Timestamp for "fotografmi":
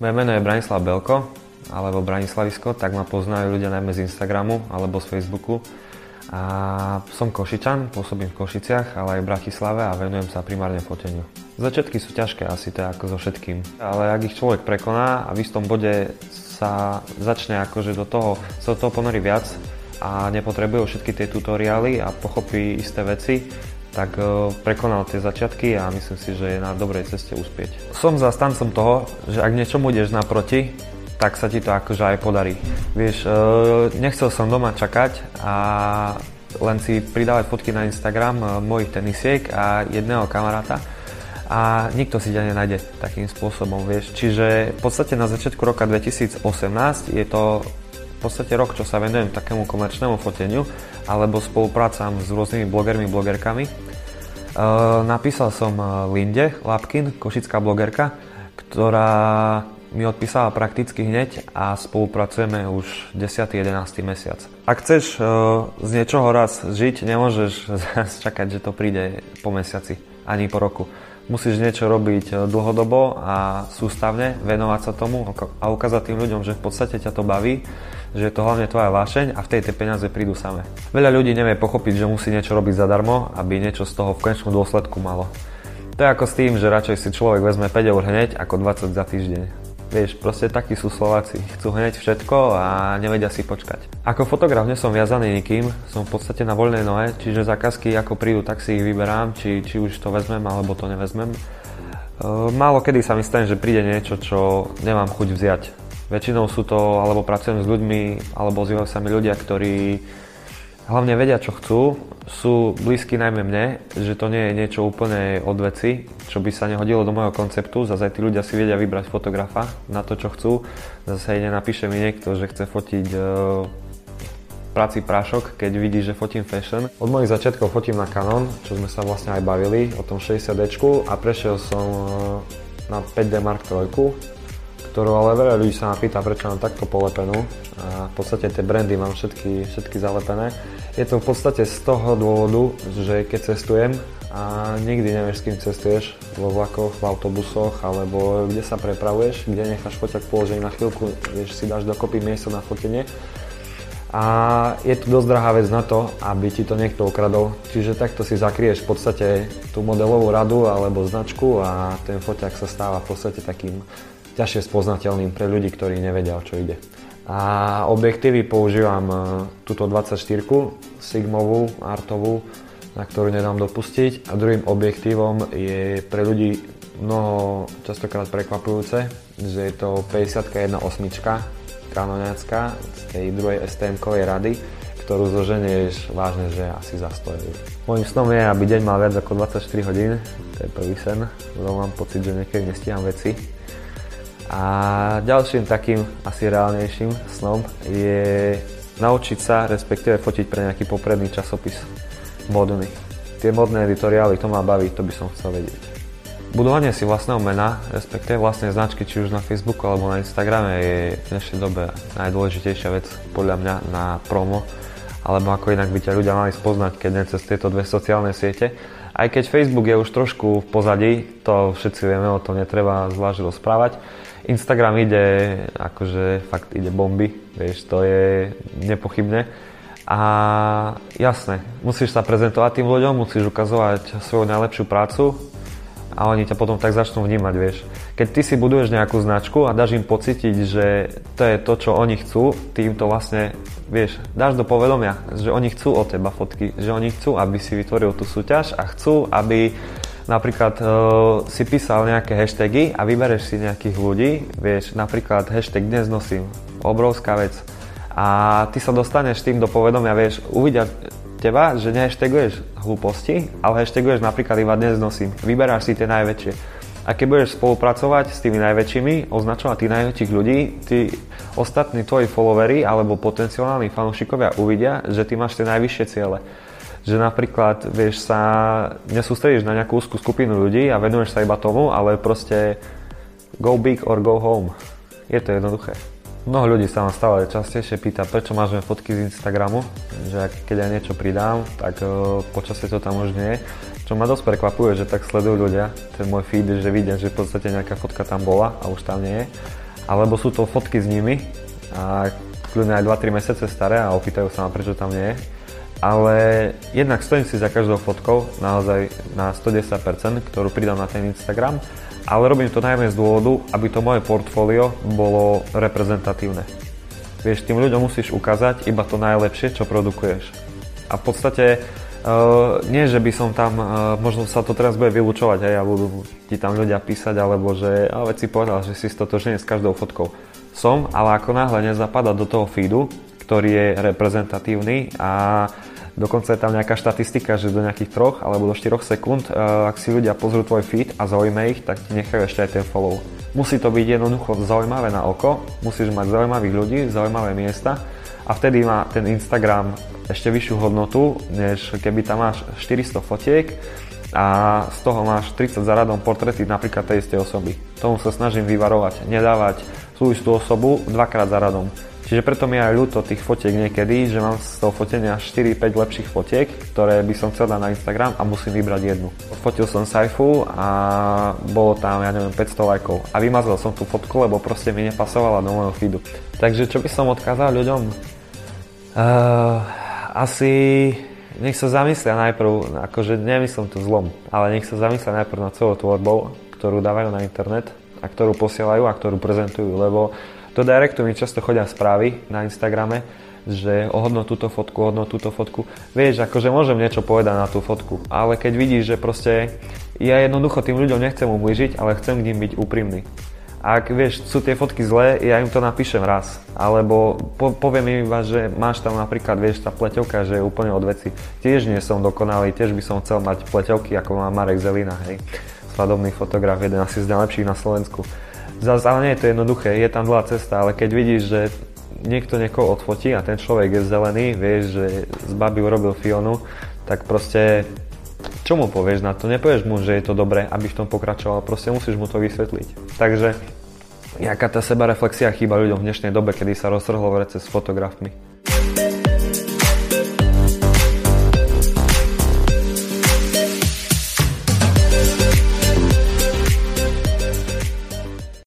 437.68-438.32